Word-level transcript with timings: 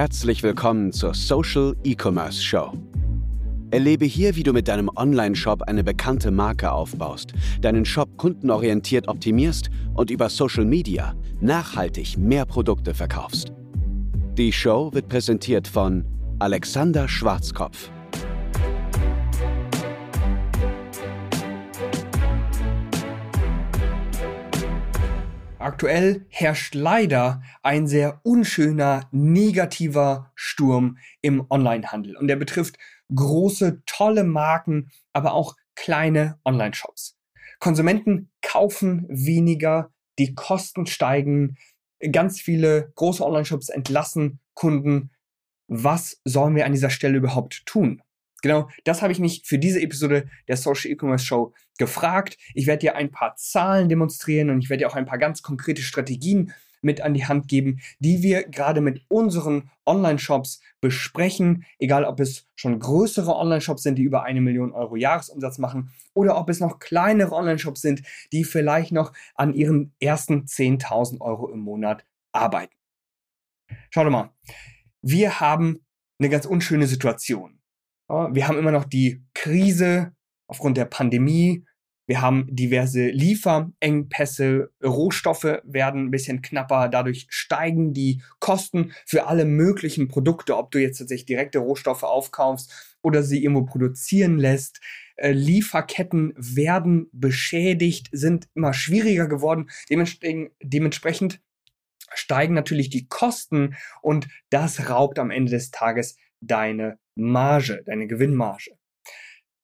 Herzlich 0.00 0.42
willkommen 0.42 0.92
zur 0.92 1.12
Social 1.12 1.76
E-Commerce 1.84 2.42
Show. 2.42 2.72
Erlebe 3.70 4.06
hier, 4.06 4.34
wie 4.34 4.42
du 4.42 4.54
mit 4.54 4.66
deinem 4.66 4.88
Online-Shop 4.96 5.60
eine 5.64 5.84
bekannte 5.84 6.30
Marke 6.30 6.72
aufbaust, 6.72 7.34
deinen 7.60 7.84
Shop 7.84 8.08
kundenorientiert 8.16 9.08
optimierst 9.08 9.68
und 9.92 10.10
über 10.10 10.30
Social 10.30 10.64
Media 10.64 11.14
nachhaltig 11.42 12.16
mehr 12.16 12.46
Produkte 12.46 12.94
verkaufst. 12.94 13.52
Die 14.38 14.54
Show 14.54 14.90
wird 14.94 15.06
präsentiert 15.08 15.68
von 15.68 16.06
Alexander 16.38 17.06
Schwarzkopf. 17.06 17.90
Aktuell 25.60 26.24
herrscht 26.30 26.74
leider 26.74 27.42
ein 27.62 27.86
sehr 27.86 28.22
unschöner, 28.24 29.10
negativer 29.12 30.32
Sturm 30.34 30.96
im 31.20 31.44
Onlinehandel. 31.50 32.16
Und 32.16 32.28
der 32.28 32.36
betrifft 32.36 32.78
große, 33.14 33.82
tolle 33.84 34.24
Marken, 34.24 34.90
aber 35.12 35.34
auch 35.34 35.56
kleine 35.74 36.38
Online-Shops. 36.46 37.18
Konsumenten 37.58 38.30
kaufen 38.40 39.04
weniger, 39.10 39.92
die 40.18 40.34
Kosten 40.34 40.86
steigen, 40.86 41.58
ganz 42.10 42.40
viele 42.40 42.90
große 42.94 43.22
Online-Shops 43.22 43.68
entlassen 43.68 44.40
Kunden. 44.54 45.10
Was 45.68 46.22
sollen 46.24 46.56
wir 46.56 46.64
an 46.64 46.72
dieser 46.72 46.88
Stelle 46.88 47.18
überhaupt 47.18 47.66
tun? 47.66 48.00
Genau, 48.42 48.68
das 48.84 49.02
habe 49.02 49.12
ich 49.12 49.18
mich 49.18 49.42
für 49.44 49.58
diese 49.58 49.80
Episode 49.80 50.28
der 50.48 50.56
Social 50.56 50.90
E-Commerce 50.90 51.24
Show 51.24 51.52
gefragt. 51.78 52.38
Ich 52.54 52.66
werde 52.66 52.80
dir 52.80 52.96
ein 52.96 53.10
paar 53.10 53.36
Zahlen 53.36 53.88
demonstrieren 53.88 54.50
und 54.50 54.62
ich 54.62 54.70
werde 54.70 54.84
dir 54.84 54.88
auch 54.88 54.96
ein 54.96 55.06
paar 55.06 55.18
ganz 55.18 55.42
konkrete 55.42 55.82
Strategien 55.82 56.52
mit 56.82 57.00
an 57.00 57.14
die 57.14 57.26
Hand 57.26 57.48
geben, 57.48 57.80
die 57.98 58.22
wir 58.22 58.44
gerade 58.44 58.80
mit 58.80 59.04
unseren 59.08 59.70
Online-Shops 59.86 60.60
besprechen, 60.80 61.64
egal 61.78 62.04
ob 62.04 62.20
es 62.20 62.46
schon 62.54 62.78
größere 62.78 63.36
Online-Shops 63.36 63.82
sind, 63.82 63.96
die 63.96 64.02
über 64.02 64.22
eine 64.22 64.40
Million 64.40 64.72
Euro 64.72 64.96
Jahresumsatz 64.96 65.58
machen, 65.58 65.92
oder 66.14 66.38
ob 66.38 66.48
es 66.48 66.60
noch 66.60 66.78
kleinere 66.78 67.34
Online-Shops 67.34 67.82
sind, 67.82 68.02
die 68.32 68.44
vielleicht 68.44 68.92
noch 68.92 69.12
an 69.34 69.52
ihren 69.52 69.94
ersten 70.00 70.44
10.000 70.44 71.20
Euro 71.20 71.50
im 71.50 71.60
Monat 71.60 72.04
arbeiten. 72.32 72.74
Schau 73.90 74.04
doch 74.04 74.10
mal, 74.10 74.30
wir 75.02 75.40
haben 75.40 75.84
eine 76.18 76.28
ganz 76.28 76.46
unschöne 76.46 76.86
Situation. 76.86 77.59
Wir 78.10 78.48
haben 78.48 78.58
immer 78.58 78.72
noch 78.72 78.84
die 78.84 79.22
Krise 79.34 80.12
aufgrund 80.48 80.76
der 80.76 80.84
Pandemie. 80.84 81.64
Wir 82.08 82.20
haben 82.20 82.48
diverse 82.50 83.06
Lieferengpässe, 83.06 84.72
Rohstoffe 84.82 85.60
werden 85.62 86.06
ein 86.06 86.10
bisschen 86.10 86.42
knapper, 86.42 86.88
dadurch 86.88 87.28
steigen 87.30 87.92
die 87.92 88.20
Kosten 88.40 88.92
für 89.06 89.28
alle 89.28 89.44
möglichen 89.44 90.08
Produkte, 90.08 90.56
ob 90.56 90.72
du 90.72 90.80
jetzt 90.80 90.98
tatsächlich 90.98 91.26
direkte 91.26 91.60
Rohstoffe 91.60 92.02
aufkaufst 92.02 92.96
oder 93.00 93.22
sie 93.22 93.44
irgendwo 93.44 93.62
produzieren 93.64 94.38
lässt. 94.38 94.80
Äh, 95.14 95.30
Lieferketten 95.30 96.34
werden 96.36 97.08
beschädigt, 97.12 98.08
sind 98.10 98.48
immer 98.54 98.72
schwieriger 98.72 99.28
geworden. 99.28 99.70
Dementsprechend, 99.88 100.50
dementsprechend 100.60 101.40
steigen 102.12 102.54
natürlich 102.54 102.90
die 102.90 103.06
Kosten 103.06 103.76
und 104.02 104.26
das 104.50 104.90
raubt 104.90 105.20
am 105.20 105.30
Ende 105.30 105.52
des 105.52 105.70
Tages 105.70 106.16
deine 106.40 106.98
Marge, 107.20 107.82
deine 107.86 108.06
Gewinnmarge. 108.06 108.72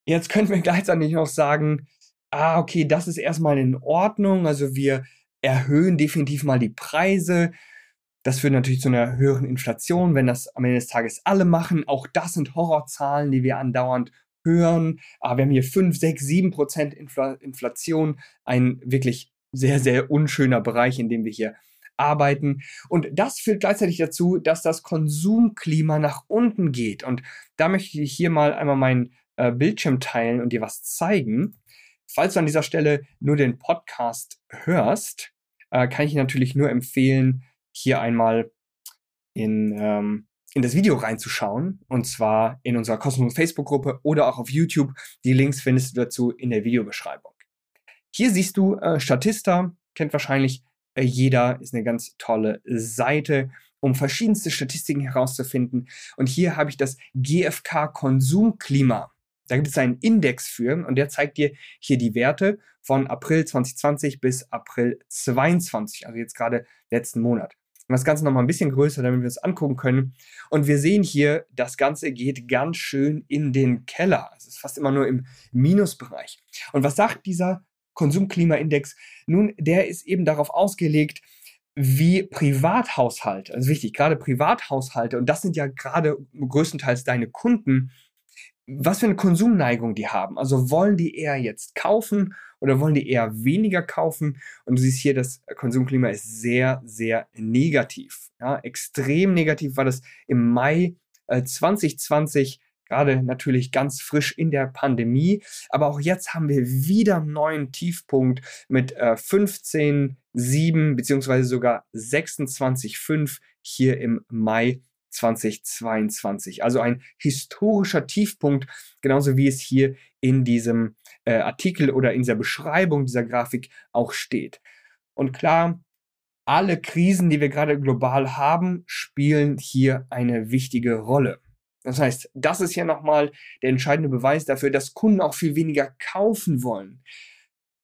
Jetzt 0.04 0.28
könnten 0.28 0.52
wir 0.52 0.60
gleichzeitig 0.62 1.12
noch 1.12 1.26
sagen, 1.26 1.88
ah, 2.30 2.58
okay, 2.58 2.84
das 2.84 3.08
ist 3.08 3.18
erstmal 3.18 3.58
in 3.58 3.76
Ordnung, 3.76 4.46
also 4.46 4.74
wir 4.74 5.04
erhöhen 5.42 5.96
definitiv 5.96 6.44
mal 6.44 6.58
die 6.58 6.70
Preise. 6.70 7.52
Das 8.22 8.40
führt 8.40 8.52
natürlich 8.52 8.80
zu 8.80 8.88
einer 8.88 9.16
höheren 9.16 9.44
Inflation, 9.44 10.14
wenn 10.14 10.26
das 10.26 10.48
am 10.56 10.64
Ende 10.64 10.78
des 10.78 10.88
Tages 10.88 11.20
alle 11.24 11.44
machen. 11.44 11.86
Auch 11.86 12.08
das 12.12 12.32
sind 12.32 12.56
Horrorzahlen, 12.56 13.30
die 13.30 13.44
wir 13.44 13.58
andauernd 13.58 14.10
hören. 14.44 15.00
Aber 15.20 15.34
ah, 15.34 15.36
wir 15.36 15.44
haben 15.44 15.52
hier 15.52 15.62
5, 15.62 15.96
6, 15.96 16.24
7 16.24 16.50
Prozent 16.50 16.94
Inflation. 16.94 18.18
Ein 18.44 18.80
wirklich 18.84 19.32
sehr, 19.52 19.78
sehr 19.78 20.10
unschöner 20.10 20.60
Bereich, 20.60 20.98
in 20.98 21.08
dem 21.08 21.24
wir 21.24 21.32
hier 21.32 21.54
arbeiten. 21.96 22.62
Und 22.88 23.08
das 23.12 23.38
führt 23.38 23.60
gleichzeitig 23.60 23.98
dazu, 23.98 24.38
dass 24.38 24.62
das 24.62 24.82
Konsumklima 24.82 25.98
nach 25.98 26.24
unten 26.28 26.72
geht. 26.72 27.04
Und 27.04 27.22
da 27.56 27.68
möchte 27.68 28.00
ich 28.00 28.12
hier 28.12 28.30
mal 28.30 28.52
einmal 28.52 28.76
meinen 28.76 29.14
äh, 29.36 29.52
Bildschirm 29.52 30.00
teilen 30.00 30.40
und 30.40 30.52
dir 30.52 30.60
was 30.60 30.82
zeigen. 30.82 31.58
Falls 32.08 32.34
du 32.34 32.40
an 32.40 32.46
dieser 32.46 32.62
Stelle 32.62 33.02
nur 33.20 33.36
den 33.36 33.58
Podcast 33.58 34.40
hörst, 34.50 35.32
äh, 35.70 35.88
kann 35.88 36.06
ich 36.06 36.14
natürlich 36.14 36.54
nur 36.54 36.70
empfehlen, 36.70 37.42
hier 37.72 38.00
einmal 38.00 38.50
in, 39.34 39.76
ähm, 39.78 40.26
in 40.54 40.62
das 40.62 40.74
Video 40.74 40.96
reinzuschauen. 40.96 41.80
Und 41.88 42.06
zwar 42.06 42.60
in 42.62 42.76
unserer 42.76 42.98
kostenlosen 42.98 43.36
Facebook-Gruppe 43.36 44.00
oder 44.02 44.28
auch 44.28 44.38
auf 44.38 44.50
YouTube. 44.50 44.92
Die 45.24 45.34
Links 45.34 45.60
findest 45.60 45.96
du 45.96 46.00
dazu 46.00 46.30
in 46.30 46.50
der 46.50 46.64
Videobeschreibung. 46.64 47.32
Hier 48.14 48.30
siehst 48.30 48.56
du 48.56 48.76
äh, 48.76 48.98
Statista, 48.98 49.76
kennt 49.94 50.14
wahrscheinlich 50.14 50.62
jeder 51.02 51.60
ist 51.60 51.74
eine 51.74 51.84
ganz 51.84 52.16
tolle 52.18 52.60
Seite, 52.64 53.50
um 53.80 53.94
verschiedenste 53.94 54.50
Statistiken 54.50 55.00
herauszufinden. 55.00 55.88
Und 56.16 56.28
hier 56.28 56.56
habe 56.56 56.70
ich 56.70 56.76
das 56.76 56.96
GfK 57.14 57.88
Konsumklima. 57.88 59.12
Da 59.48 59.56
gibt 59.56 59.68
es 59.68 59.78
einen 59.78 59.98
Index 60.00 60.48
für 60.48 60.86
und 60.86 60.96
der 60.96 61.08
zeigt 61.08 61.38
dir 61.38 61.52
hier 61.78 61.98
die 61.98 62.14
Werte 62.14 62.58
von 62.82 63.06
April 63.06 63.44
2020 63.44 64.20
bis 64.20 64.50
April 64.50 64.98
22, 65.08 66.06
also 66.06 66.18
jetzt 66.18 66.34
gerade 66.34 66.66
letzten 66.90 67.20
Monat. 67.20 67.54
Und 67.88 67.92
das 67.92 68.04
Ganze 68.04 68.24
nochmal 68.24 68.42
ein 68.42 68.48
bisschen 68.48 68.70
größer, 68.70 69.02
damit 69.02 69.20
wir 69.20 69.28
es 69.28 69.38
angucken 69.38 69.76
können. 69.76 70.14
Und 70.50 70.66
wir 70.66 70.78
sehen 70.78 71.04
hier, 71.04 71.46
das 71.52 71.76
Ganze 71.76 72.10
geht 72.10 72.48
ganz 72.48 72.78
schön 72.78 73.24
in 73.28 73.52
den 73.52 73.86
Keller. 73.86 74.30
Es 74.36 74.46
ist 74.46 74.58
fast 74.58 74.76
immer 74.78 74.90
nur 74.90 75.06
im 75.06 75.26
Minusbereich. 75.52 76.42
Und 76.72 76.82
was 76.82 76.96
sagt 76.96 77.26
dieser 77.26 77.64
Konsumklimaindex. 77.96 78.94
Nun, 79.26 79.52
der 79.58 79.88
ist 79.88 80.06
eben 80.06 80.24
darauf 80.24 80.50
ausgelegt, 80.50 81.20
wie 81.74 82.22
Privathaushalte, 82.22 83.52
also 83.52 83.68
wichtig, 83.68 83.92
gerade 83.92 84.16
Privathaushalte, 84.16 85.18
und 85.18 85.26
das 85.26 85.42
sind 85.42 85.56
ja 85.56 85.66
gerade 85.66 86.16
größtenteils 86.38 87.04
deine 87.04 87.26
Kunden, 87.26 87.90
was 88.66 89.00
für 89.00 89.06
eine 89.06 89.16
Konsumneigung 89.16 89.94
die 89.94 90.08
haben. 90.08 90.38
Also 90.38 90.70
wollen 90.70 90.96
die 90.96 91.16
eher 91.16 91.36
jetzt 91.36 91.74
kaufen 91.74 92.34
oder 92.60 92.80
wollen 92.80 92.94
die 92.94 93.08
eher 93.08 93.32
weniger 93.44 93.82
kaufen? 93.82 94.40
Und 94.64 94.78
du 94.78 94.82
siehst 94.82 95.00
hier, 95.00 95.14
das 95.14 95.42
Konsumklima 95.56 96.08
ist 96.08 96.40
sehr, 96.40 96.82
sehr 96.84 97.28
negativ. 97.34 98.30
Ja, 98.40 98.58
extrem 98.58 99.34
negativ 99.34 99.76
war 99.76 99.84
das 99.84 100.02
im 100.26 100.50
Mai 100.50 100.96
äh, 101.28 101.42
2020 101.42 102.60
gerade 102.86 103.22
natürlich 103.22 103.72
ganz 103.72 104.00
frisch 104.00 104.32
in 104.32 104.50
der 104.50 104.66
Pandemie. 104.66 105.42
Aber 105.68 105.88
auch 105.88 106.00
jetzt 106.00 106.34
haben 106.34 106.48
wir 106.48 106.62
wieder 106.66 107.16
einen 107.16 107.32
neuen 107.32 107.72
Tiefpunkt 107.72 108.40
mit 108.68 108.92
äh, 108.92 109.14
15,7 109.14 110.94
beziehungsweise 110.94 111.48
sogar 111.48 111.84
26,5 111.94 113.38
hier 113.60 113.98
im 113.98 114.24
Mai 114.28 114.80
2022. 115.10 116.62
Also 116.62 116.80
ein 116.80 117.02
historischer 117.18 118.06
Tiefpunkt, 118.06 118.66
genauso 119.00 119.36
wie 119.36 119.48
es 119.48 119.60
hier 119.60 119.96
in 120.20 120.44
diesem 120.44 120.96
äh, 121.24 121.34
Artikel 121.34 121.90
oder 121.90 122.12
in 122.12 122.22
dieser 122.22 122.34
Beschreibung 122.34 123.06
dieser 123.06 123.24
Grafik 123.24 123.70
auch 123.92 124.12
steht. 124.12 124.60
Und 125.14 125.32
klar, 125.32 125.80
alle 126.44 126.80
Krisen, 126.80 127.28
die 127.30 127.40
wir 127.40 127.48
gerade 127.48 127.80
global 127.80 128.36
haben, 128.36 128.84
spielen 128.86 129.58
hier 129.58 130.06
eine 130.10 130.50
wichtige 130.50 130.94
Rolle. 130.94 131.40
Das 131.86 132.00
heißt, 132.00 132.30
das 132.34 132.60
ist 132.60 132.74
ja 132.74 132.84
nochmal 132.84 133.30
der 133.62 133.70
entscheidende 133.70 134.08
Beweis 134.08 134.44
dafür, 134.44 134.70
dass 134.70 134.92
Kunden 134.92 135.20
auch 135.20 135.34
viel 135.34 135.54
weniger 135.54 135.94
kaufen 136.00 136.64
wollen. 136.64 137.00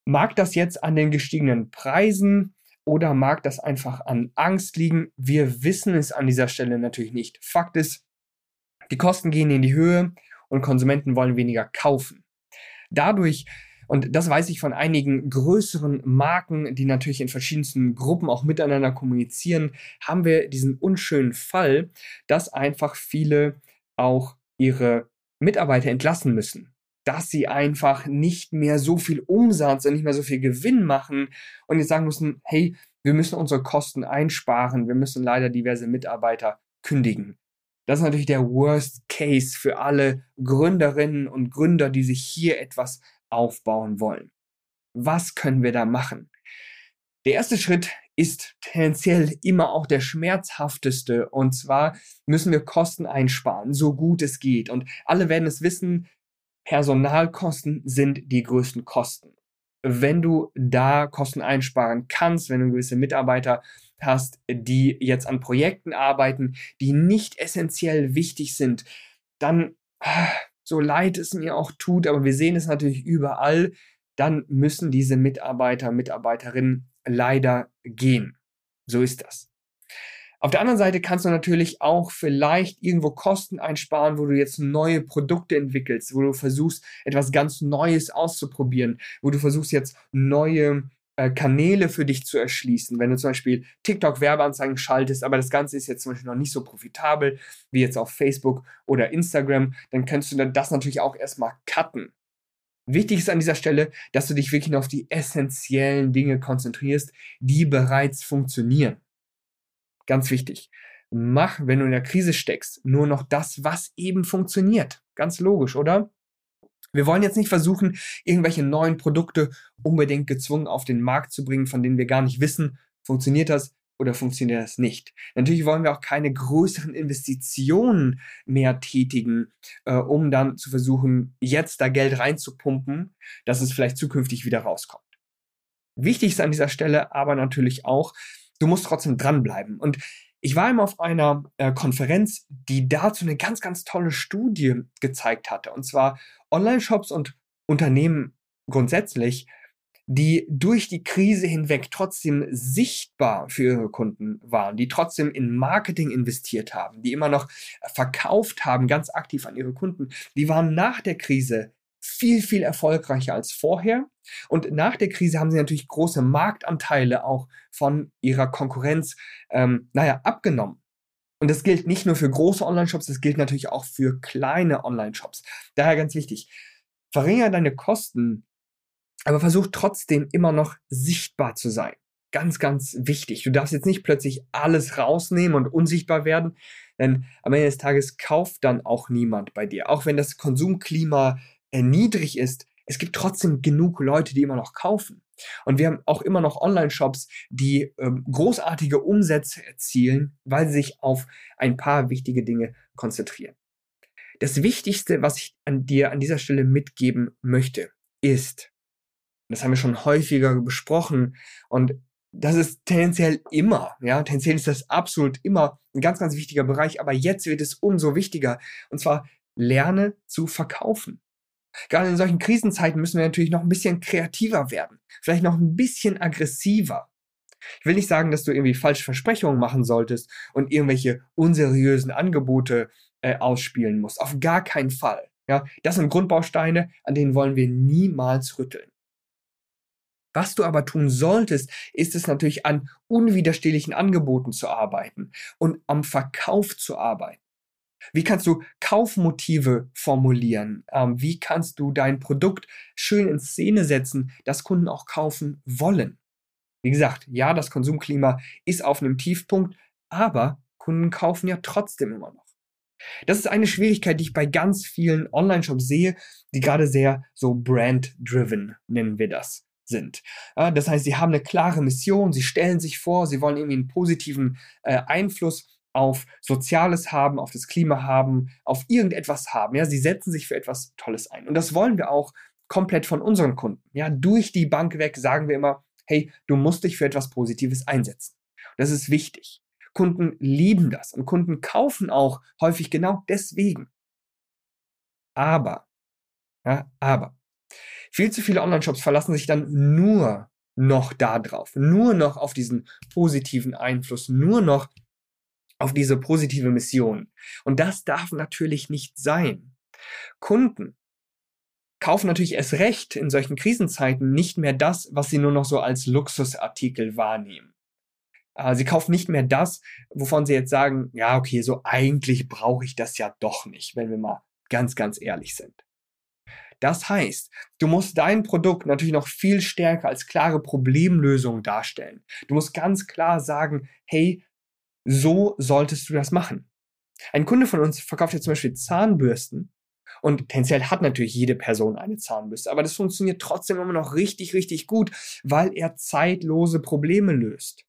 Mag 0.04 0.34
das 0.34 0.56
jetzt 0.56 0.82
an 0.82 0.96
den 0.96 1.12
gestiegenen 1.12 1.70
Preisen 1.70 2.56
oder 2.84 3.14
mag 3.14 3.44
das 3.44 3.60
einfach 3.60 4.04
an 4.04 4.32
Angst 4.34 4.76
liegen? 4.76 5.12
Wir 5.16 5.62
wissen 5.62 5.94
es 5.94 6.10
an 6.10 6.26
dieser 6.26 6.48
Stelle 6.48 6.80
natürlich 6.80 7.12
nicht. 7.12 7.38
Fakt 7.44 7.76
ist, 7.76 8.04
die 8.90 8.96
Kosten 8.96 9.30
gehen 9.30 9.52
in 9.52 9.62
die 9.62 9.72
Höhe 9.72 10.12
und 10.48 10.62
Konsumenten 10.62 11.14
wollen 11.14 11.36
weniger 11.36 11.70
kaufen. 11.72 12.24
Dadurch, 12.90 13.44
und 13.86 14.16
das 14.16 14.28
weiß 14.28 14.48
ich 14.48 14.58
von 14.58 14.72
einigen 14.72 15.30
größeren 15.30 16.02
Marken, 16.04 16.74
die 16.74 16.86
natürlich 16.86 17.20
in 17.20 17.28
verschiedensten 17.28 17.94
Gruppen 17.94 18.28
auch 18.28 18.42
miteinander 18.42 18.90
kommunizieren, 18.90 19.76
haben 20.00 20.24
wir 20.24 20.48
diesen 20.48 20.76
unschönen 20.78 21.34
Fall, 21.34 21.90
dass 22.26 22.52
einfach 22.52 22.96
viele 22.96 23.60
auch 23.96 24.36
ihre 24.58 25.10
Mitarbeiter 25.40 25.90
entlassen 25.90 26.34
müssen. 26.34 26.74
Dass 27.04 27.28
sie 27.28 27.48
einfach 27.48 28.06
nicht 28.06 28.52
mehr 28.52 28.78
so 28.78 28.96
viel 28.96 29.20
Umsatz 29.20 29.84
und 29.84 29.94
nicht 29.94 30.04
mehr 30.04 30.14
so 30.14 30.22
viel 30.22 30.40
Gewinn 30.40 30.84
machen 30.84 31.28
und 31.66 31.78
jetzt 31.78 31.88
sagen 31.88 32.04
müssen, 32.04 32.40
hey, 32.44 32.76
wir 33.02 33.14
müssen 33.14 33.36
unsere 33.36 33.62
Kosten 33.62 34.04
einsparen, 34.04 34.86
wir 34.86 34.94
müssen 34.94 35.24
leider 35.24 35.48
diverse 35.48 35.88
Mitarbeiter 35.88 36.60
kündigen. 36.82 37.38
Das 37.88 37.98
ist 37.98 38.04
natürlich 38.04 38.26
der 38.26 38.48
Worst 38.48 39.02
Case 39.08 39.58
für 39.58 39.78
alle 39.78 40.24
Gründerinnen 40.42 41.26
und 41.26 41.50
Gründer, 41.50 41.90
die 41.90 42.04
sich 42.04 42.22
hier 42.22 42.60
etwas 42.60 43.00
aufbauen 43.28 43.98
wollen. 43.98 44.30
Was 44.94 45.34
können 45.34 45.62
wir 45.62 45.72
da 45.72 45.84
machen? 45.84 46.30
Der 47.24 47.34
erste 47.34 47.56
Schritt 47.56 47.90
ist 48.16 48.56
tendenziell 48.60 49.36
immer 49.42 49.72
auch 49.72 49.86
der 49.86 50.00
schmerzhafteste. 50.00 51.28
Und 51.30 51.52
zwar 51.52 51.96
müssen 52.26 52.52
wir 52.52 52.60
Kosten 52.60 53.06
einsparen, 53.06 53.72
so 53.72 53.94
gut 53.94 54.22
es 54.22 54.38
geht. 54.38 54.70
Und 54.70 54.88
alle 55.04 55.28
werden 55.28 55.46
es 55.46 55.62
wissen, 55.62 56.08
Personalkosten 56.64 57.82
sind 57.84 58.30
die 58.30 58.42
größten 58.42 58.84
Kosten. 58.84 59.30
Wenn 59.82 60.22
du 60.22 60.52
da 60.54 61.06
Kosten 61.08 61.42
einsparen 61.42 62.06
kannst, 62.06 62.50
wenn 62.50 62.60
du 62.60 62.70
gewisse 62.70 62.96
Mitarbeiter 62.96 63.62
hast, 64.00 64.40
die 64.48 64.96
jetzt 65.00 65.26
an 65.26 65.40
Projekten 65.40 65.92
arbeiten, 65.92 66.54
die 66.80 66.92
nicht 66.92 67.38
essentiell 67.38 68.14
wichtig 68.14 68.56
sind, 68.56 68.84
dann, 69.38 69.74
so 70.62 70.78
leid 70.78 71.18
es 71.18 71.34
mir 71.34 71.56
auch 71.56 71.72
tut, 71.78 72.06
aber 72.06 72.22
wir 72.22 72.34
sehen 72.34 72.54
es 72.54 72.66
natürlich 72.66 73.04
überall, 73.04 73.72
dann 74.16 74.44
müssen 74.48 74.90
diese 74.90 75.16
Mitarbeiter, 75.16 75.90
Mitarbeiterinnen 75.90 76.91
leider 77.06 77.68
gehen. 77.84 78.36
So 78.86 79.02
ist 79.02 79.24
das. 79.24 79.48
Auf 80.40 80.50
der 80.50 80.60
anderen 80.60 80.78
Seite 80.78 81.00
kannst 81.00 81.24
du 81.24 81.28
natürlich 81.28 81.80
auch 81.80 82.10
vielleicht 82.10 82.82
irgendwo 82.82 83.10
Kosten 83.12 83.60
einsparen, 83.60 84.18
wo 84.18 84.26
du 84.26 84.36
jetzt 84.36 84.58
neue 84.58 85.00
Produkte 85.00 85.56
entwickelst, 85.56 86.14
wo 86.16 86.22
du 86.22 86.32
versuchst, 86.32 86.84
etwas 87.04 87.30
ganz 87.30 87.60
Neues 87.60 88.10
auszuprobieren, 88.10 89.00
wo 89.22 89.30
du 89.30 89.38
versuchst 89.38 89.70
jetzt 89.70 89.96
neue 90.10 90.82
äh, 91.14 91.30
Kanäle 91.30 91.88
für 91.88 92.04
dich 92.04 92.26
zu 92.26 92.38
erschließen. 92.38 92.98
Wenn 92.98 93.10
du 93.10 93.16
zum 93.16 93.30
Beispiel 93.30 93.64
TikTok-Werbeanzeigen 93.84 94.76
schaltest, 94.76 95.22
aber 95.22 95.36
das 95.36 95.48
Ganze 95.48 95.76
ist 95.76 95.86
jetzt 95.86 96.02
zum 96.02 96.12
Beispiel 96.12 96.28
noch 96.28 96.38
nicht 96.38 96.50
so 96.50 96.64
profitabel 96.64 97.38
wie 97.70 97.80
jetzt 97.80 97.96
auf 97.96 98.10
Facebook 98.10 98.64
oder 98.84 99.12
Instagram, 99.12 99.74
dann 99.90 100.06
kannst 100.06 100.32
du 100.32 100.44
das 100.44 100.72
natürlich 100.72 101.00
auch 101.00 101.14
erstmal 101.14 101.52
cutten. 101.66 102.12
Wichtig 102.86 103.18
ist 103.18 103.30
an 103.30 103.38
dieser 103.38 103.54
Stelle, 103.54 103.92
dass 104.12 104.26
du 104.26 104.34
dich 104.34 104.50
wirklich 104.52 104.70
nur 104.70 104.80
auf 104.80 104.88
die 104.88 105.06
essentiellen 105.08 106.12
Dinge 106.12 106.40
konzentrierst, 106.40 107.12
die 107.40 107.64
bereits 107.64 108.24
funktionieren. 108.24 108.96
Ganz 110.06 110.30
wichtig. 110.30 110.70
Mach, 111.10 111.60
wenn 111.62 111.78
du 111.78 111.84
in 111.84 111.90
der 111.90 112.02
Krise 112.02 112.32
steckst, 112.32 112.84
nur 112.84 113.06
noch 113.06 113.22
das, 113.22 113.62
was 113.62 113.92
eben 113.96 114.24
funktioniert. 114.24 115.02
Ganz 115.14 115.40
logisch, 115.40 115.76
oder? 115.76 116.10
Wir 116.92 117.06
wollen 117.06 117.22
jetzt 117.22 117.36
nicht 117.36 117.48
versuchen, 117.48 117.98
irgendwelche 118.24 118.62
neuen 118.62 118.96
Produkte 118.96 119.50
unbedingt 119.82 120.26
gezwungen 120.26 120.66
auf 120.66 120.84
den 120.84 121.00
Markt 121.00 121.32
zu 121.32 121.44
bringen, 121.44 121.66
von 121.66 121.82
denen 121.82 121.98
wir 121.98 122.06
gar 122.06 122.22
nicht 122.22 122.40
wissen, 122.40 122.78
funktioniert 123.02 123.48
das 123.48 123.74
oder 123.98 124.14
funktioniert 124.14 124.62
das 124.62 124.78
nicht. 124.78 125.12
Natürlich 125.34 125.64
wollen 125.64 125.84
wir 125.84 125.92
auch 125.92 126.00
keine 126.00 126.32
größeren 126.32 126.94
Investitionen 126.94 128.20
mehr 128.46 128.80
tätigen, 128.80 129.52
äh, 129.84 129.94
um 129.94 130.30
dann 130.30 130.56
zu 130.56 130.70
versuchen, 130.70 131.36
jetzt 131.40 131.80
da 131.80 131.88
Geld 131.88 132.18
reinzupumpen, 132.18 133.14
dass 133.44 133.60
es 133.60 133.72
vielleicht 133.72 133.96
zukünftig 133.96 134.44
wieder 134.44 134.60
rauskommt. 134.60 135.04
Wichtig 135.94 136.32
ist 136.32 136.40
an 136.40 136.50
dieser 136.50 136.68
Stelle 136.68 137.14
aber 137.14 137.34
natürlich 137.34 137.84
auch, 137.84 138.14
du 138.58 138.66
musst 138.66 138.86
trotzdem 138.86 139.16
dranbleiben. 139.18 139.78
Und 139.78 139.98
ich 140.40 140.56
war 140.56 140.68
immer 140.68 140.82
auf 140.82 140.98
einer 140.98 141.44
äh, 141.56 141.72
Konferenz, 141.72 142.46
die 142.48 142.88
dazu 142.88 143.24
eine 143.24 143.36
ganz, 143.36 143.60
ganz 143.60 143.84
tolle 143.84 144.10
Studie 144.10 144.82
gezeigt 145.00 145.50
hatte. 145.50 145.72
Und 145.72 145.84
zwar 145.84 146.18
Online-Shops 146.50 147.12
und 147.12 147.36
Unternehmen 147.66 148.36
grundsätzlich, 148.68 149.46
die 150.14 150.46
durch 150.50 150.88
die 150.88 151.02
Krise 151.02 151.46
hinweg 151.46 151.90
trotzdem 151.90 152.46
sichtbar 152.50 153.48
für 153.48 153.62
ihre 153.62 153.88
Kunden 153.88 154.40
waren, 154.42 154.76
die 154.76 154.88
trotzdem 154.88 155.30
in 155.32 155.56
Marketing 155.56 156.10
investiert 156.10 156.74
haben, 156.74 157.02
die 157.02 157.12
immer 157.12 157.30
noch 157.30 157.48
verkauft 157.94 158.66
haben, 158.66 158.88
ganz 158.88 159.08
aktiv 159.08 159.46
an 159.46 159.56
ihre 159.56 159.72
Kunden, 159.72 160.10
die 160.36 160.50
waren 160.50 160.74
nach 160.74 161.00
der 161.00 161.16
Krise 161.16 161.72
viel, 161.98 162.42
viel 162.42 162.62
erfolgreicher 162.62 163.32
als 163.32 163.52
vorher. 163.52 164.06
Und 164.48 164.70
nach 164.70 164.96
der 164.96 165.08
Krise 165.08 165.40
haben 165.40 165.50
sie 165.50 165.56
natürlich 165.56 165.88
große 165.88 166.20
Marktanteile 166.20 167.24
auch 167.24 167.48
von 167.70 168.12
ihrer 168.20 168.48
Konkurrenz, 168.48 169.16
ähm, 169.50 169.88
naja, 169.94 170.20
abgenommen. 170.24 170.82
Und 171.40 171.48
das 171.48 171.62
gilt 171.62 171.86
nicht 171.86 172.04
nur 172.04 172.16
für 172.16 172.28
große 172.28 172.66
Online-Shops, 172.66 173.06
das 173.06 173.20
gilt 173.20 173.38
natürlich 173.38 173.70
auch 173.70 173.84
für 173.84 174.20
kleine 174.20 174.84
Online-Shops. 174.84 175.42
Daher 175.74 175.96
ganz 175.96 176.14
wichtig, 176.14 176.50
verringere 177.12 177.50
deine 177.50 177.74
Kosten, 177.74 178.44
aber 179.24 179.40
versuch 179.40 179.68
trotzdem 179.72 180.28
immer 180.32 180.52
noch 180.52 180.76
sichtbar 180.88 181.54
zu 181.54 181.70
sein. 181.70 181.94
Ganz, 182.32 182.58
ganz 182.58 182.96
wichtig. 182.98 183.42
Du 183.42 183.50
darfst 183.50 183.72
jetzt 183.72 183.86
nicht 183.86 184.04
plötzlich 184.04 184.42
alles 184.52 184.96
rausnehmen 184.96 185.54
und 185.54 185.68
unsichtbar 185.68 186.24
werden, 186.24 186.56
denn 186.98 187.26
am 187.42 187.52
Ende 187.52 187.66
des 187.66 187.76
Tages 187.76 188.16
kauft 188.16 188.64
dann 188.64 188.84
auch 188.86 189.10
niemand 189.10 189.52
bei 189.54 189.66
dir. 189.66 189.90
Auch 189.90 190.06
wenn 190.06 190.16
das 190.16 190.38
Konsumklima 190.38 191.38
niedrig 191.74 192.38
ist, 192.38 192.66
es 192.86 192.98
gibt 192.98 193.14
trotzdem 193.14 193.62
genug 193.62 194.00
Leute, 194.00 194.34
die 194.34 194.42
immer 194.42 194.56
noch 194.56 194.72
kaufen. 194.72 195.22
Und 195.64 195.78
wir 195.78 195.86
haben 195.86 196.00
auch 196.06 196.22
immer 196.22 196.40
noch 196.40 196.60
Online-Shops, 196.60 197.28
die 197.50 197.94
ähm, 197.98 198.24
großartige 198.30 199.00
Umsätze 199.00 199.64
erzielen, 199.64 200.36
weil 200.44 200.66
sie 200.66 200.74
sich 200.74 201.00
auf 201.00 201.26
ein 201.56 201.76
paar 201.76 202.10
wichtige 202.10 202.44
Dinge 202.44 202.74
konzentrieren. 202.96 203.56
Das 204.40 204.62
Wichtigste, 204.62 205.22
was 205.22 205.38
ich 205.38 205.56
an 205.64 205.86
dir 205.86 206.10
an 206.10 206.20
dieser 206.20 206.38
Stelle 206.38 206.64
mitgeben 206.64 207.36
möchte, 207.42 207.90
ist, 208.20 208.71
das 209.48 209.62
haben 209.62 209.72
wir 209.72 209.76
schon 209.76 210.04
häufiger 210.04 210.54
besprochen 210.60 211.36
und 211.68 211.94
das 212.32 212.54
ist 212.54 212.80
tendenziell 212.86 213.42
immer, 213.50 213.96
ja, 214.00 214.22
tendenziell 214.22 214.56
ist 214.56 214.66
das 214.66 214.88
absolut 214.88 215.38
immer 215.42 215.78
ein 215.94 216.00
ganz, 216.00 216.18
ganz 216.18 216.34
wichtiger 216.34 216.64
Bereich, 216.64 217.00
aber 217.00 217.12
jetzt 217.12 217.46
wird 217.46 217.60
es 217.60 217.74
umso 217.74 218.14
wichtiger. 218.14 218.58
Und 218.88 218.98
zwar 218.98 219.28
lerne 219.54 220.14
zu 220.26 220.46
verkaufen. 220.46 221.20
Gerade 221.88 222.08
in 222.08 222.16
solchen 222.16 222.38
Krisenzeiten 222.38 223.00
müssen 223.00 223.18
wir 223.18 223.26
natürlich 223.26 223.50
noch 223.50 223.60
ein 223.60 223.68
bisschen 223.68 224.00
kreativer 224.00 224.70
werden. 224.70 224.98
Vielleicht 225.22 225.42
noch 225.42 225.54
ein 225.54 225.76
bisschen 225.76 226.20
aggressiver. 226.20 227.08
Ich 227.80 227.86
will 227.86 227.94
nicht 227.94 228.08
sagen, 228.08 228.30
dass 228.30 228.44
du 228.44 228.52
irgendwie 228.52 228.74
falsche 228.74 229.04
Versprechungen 229.04 229.58
machen 229.58 229.84
solltest 229.84 230.30
und 230.52 230.72
irgendwelche 230.72 231.20
unseriösen 231.34 232.10
Angebote 232.10 232.90
äh, 233.20 233.36
ausspielen 233.36 234.00
musst. 234.00 234.20
Auf 234.20 234.40
gar 234.40 234.64
keinen 234.64 234.90
Fall. 234.90 235.28
Ja, 235.48 235.64
das 235.82 235.96
sind 235.96 236.08
Grundbausteine, 236.08 236.90
an 237.04 237.14
denen 237.14 237.34
wollen 237.34 237.56
wir 237.56 237.68
niemals 237.68 238.58
rütteln. 238.58 238.91
Was 240.32 240.54
du 240.54 240.64
aber 240.64 240.84
tun 240.84 241.10
solltest, 241.10 241.70
ist 241.92 242.14
es 242.14 242.26
natürlich 242.26 242.64
an 242.66 242.88
unwiderstehlichen 243.06 243.92
Angeboten 243.92 244.52
zu 244.52 244.68
arbeiten 244.68 245.32
und 245.58 245.80
am 245.86 246.04
Verkauf 246.04 246.76
zu 246.76 246.98
arbeiten. 246.98 247.42
Wie 248.12 248.24
kannst 248.24 248.46
du 248.46 248.62
Kaufmotive 248.80 249.88
formulieren? 249.94 250.84
Ähm, 250.90 251.20
wie 251.20 251.38
kannst 251.38 251.78
du 251.78 251.92
dein 251.92 252.18
Produkt 252.18 252.66
schön 252.96 253.28
in 253.28 253.38
Szene 253.38 253.84
setzen, 253.84 254.32
dass 254.44 254.64
Kunden 254.64 254.88
auch 254.88 255.06
kaufen 255.06 255.62
wollen? 255.64 256.18
Wie 256.82 256.90
gesagt, 256.90 257.28
ja, 257.30 257.54
das 257.54 257.70
Konsumklima 257.70 258.40
ist 258.64 258.84
auf 258.84 259.02
einem 259.02 259.18
Tiefpunkt, 259.18 259.76
aber 260.08 260.60
Kunden 260.78 261.10
kaufen 261.10 261.46
ja 261.46 261.58
trotzdem 261.62 262.12
immer 262.12 262.32
noch. 262.32 262.42
Das 263.26 263.38
ist 263.38 263.46
eine 263.46 263.66
Schwierigkeit, 263.66 264.18
die 264.18 264.24
ich 264.24 264.32
bei 264.32 264.46
ganz 264.46 264.86
vielen 264.86 265.28
Online-Shops 265.32 265.86
sehe, 265.86 266.16
die 266.54 266.60
gerade 266.60 266.86
sehr 266.86 267.24
so 267.34 267.54
brand-driven, 267.54 268.76
nennen 268.86 269.18
wir 269.18 269.28
das, 269.28 269.66
sind. 269.92 270.22
das 270.56 270.88
heißt, 270.88 271.04
sie 271.04 271.14
haben 271.14 271.32
eine 271.32 271.42
klare 271.42 271.82
Mission, 271.82 272.32
sie 272.32 272.42
stellen 272.42 272.80
sich 272.80 272.98
vor, 272.98 273.28
sie 273.28 273.40
wollen 273.40 273.56
irgendwie 273.56 273.76
einen 273.76 273.88
positiven 273.88 274.58
äh, 274.82 275.02
Einfluss 275.06 275.80
auf 275.92 276.24
Soziales 276.40 277.12
haben, 277.12 277.38
auf 277.38 277.52
das 277.52 277.68
Klima 277.68 278.02
haben, 278.02 278.48
auf 278.64 278.84
irgendetwas 278.88 279.52
haben. 279.52 279.76
Ja, 279.76 279.84
sie 279.84 279.98
setzen 279.98 280.32
sich 280.32 280.48
für 280.48 280.56
etwas 280.56 280.94
Tolles 280.96 281.30
ein. 281.30 281.46
Und 281.46 281.54
das 281.54 281.74
wollen 281.74 281.98
wir 281.98 282.10
auch 282.10 282.32
komplett 282.68 283.06
von 283.06 283.20
unseren 283.20 283.54
Kunden. 283.56 283.82
Ja, 283.92 284.08
durch 284.08 284.52
die 284.52 284.66
Bank 284.66 284.98
weg 284.98 285.16
sagen 285.16 285.48
wir 285.48 285.56
immer, 285.56 285.84
hey, 286.06 286.32
du 286.46 286.56
musst 286.56 286.84
dich 286.84 286.96
für 286.96 287.04
etwas 287.04 287.30
Positives 287.30 287.86
einsetzen. 287.86 288.34
Das 288.76 288.90
ist 288.90 289.10
wichtig. 289.10 289.62
Kunden 289.92 290.36
lieben 290.38 290.90
das 290.90 291.12
und 291.12 291.26
Kunden 291.26 291.60
kaufen 291.60 292.08
auch 292.08 292.40
häufig 292.60 292.90
genau 292.90 293.24
deswegen. 293.28 293.90
Aber, 295.34 295.86
ja, 296.64 296.90
aber, 297.00 297.36
viel 298.12 298.30
zu 298.30 298.42
viele 298.42 298.62
Online-Shops 298.62 299.00
verlassen 299.00 299.34
sich 299.34 299.46
dann 299.46 299.66
nur 299.70 300.50
noch 300.76 301.12
da 301.12 301.38
drauf, 301.38 301.72
nur 301.74 302.14
noch 302.14 302.36
auf 302.36 302.54
diesen 302.54 302.88
positiven 303.12 303.74
Einfluss, 303.74 304.28
nur 304.28 304.60
noch 304.60 304.88
auf 305.78 305.92
diese 305.92 306.16
positive 306.16 306.70
Mission. 306.70 307.32
Und 307.64 307.80
das 307.80 308.04
darf 308.04 308.30
natürlich 308.32 308.88
nicht 308.88 309.18
sein. 309.18 309.74
Kunden 310.38 310.96
kaufen 312.00 312.26
natürlich 312.26 312.54
erst 312.54 312.74
recht 312.74 313.16
in 313.16 313.30
solchen 313.30 313.56
Krisenzeiten 313.56 314.32
nicht 314.32 314.58
mehr 314.58 314.72
das, 314.72 315.08
was 315.12 315.30
sie 315.30 315.38
nur 315.38 315.52
noch 315.52 315.64
so 315.64 315.80
als 315.80 316.06
Luxusartikel 316.06 317.16
wahrnehmen. 317.16 317.74
Äh, 318.54 318.74
sie 318.74 318.84
kaufen 318.84 319.12
nicht 319.12 319.28
mehr 319.28 319.44
das, 319.44 319.80
wovon 320.10 320.46
sie 320.46 320.54
jetzt 320.54 320.70
sagen, 320.70 321.10
ja, 321.12 321.36
okay, 321.36 321.62
so 321.62 321.80
eigentlich 321.84 322.48
brauche 322.48 322.84
ich 322.84 322.96
das 322.96 323.18
ja 323.18 323.34
doch 323.40 323.66
nicht, 323.66 323.96
wenn 323.96 324.10
wir 324.10 324.18
mal 324.18 324.42
ganz, 324.68 324.94
ganz 324.96 325.20
ehrlich 325.20 325.54
sind. 325.54 325.74
Das 326.82 327.08
heißt, 327.08 327.48
du 327.78 327.86
musst 327.86 328.18
dein 328.18 328.42
Produkt 328.42 328.86
natürlich 328.86 329.12
noch 329.12 329.28
viel 329.28 329.60
stärker 329.60 330.08
als 330.08 330.26
klare 330.26 330.60
Problemlösung 330.60 331.62
darstellen. 331.62 332.24
Du 332.48 332.54
musst 332.54 332.74
ganz 332.74 333.06
klar 333.06 333.38
sagen, 333.38 333.88
hey, 334.04 334.44
so 335.04 335.54
solltest 335.58 336.08
du 336.08 336.14
das 336.14 336.32
machen. 336.32 336.68
Ein 337.32 337.46
Kunde 337.46 337.68
von 337.68 337.78
uns 337.78 338.00
verkauft 338.00 338.32
jetzt 338.32 338.44
zum 338.44 338.50
Beispiel 338.50 338.74
Zahnbürsten 338.74 339.72
und 340.22 340.48
tendenziell 340.48 340.82
hat 340.82 341.02
natürlich 341.02 341.34
jede 341.34 341.54
Person 341.54 341.96
eine 341.96 342.16
Zahnbürste, 342.16 342.72
aber 342.72 342.82
das 342.82 342.94
funktioniert 342.94 343.40
trotzdem 343.40 343.80
immer 343.80 343.92
noch 343.92 344.16
richtig, 344.16 344.52
richtig 344.52 344.88
gut, 344.88 345.12
weil 345.44 345.70
er 345.76 345.94
zeitlose 345.94 346.80
Probleme 346.80 347.32
löst. 347.32 347.84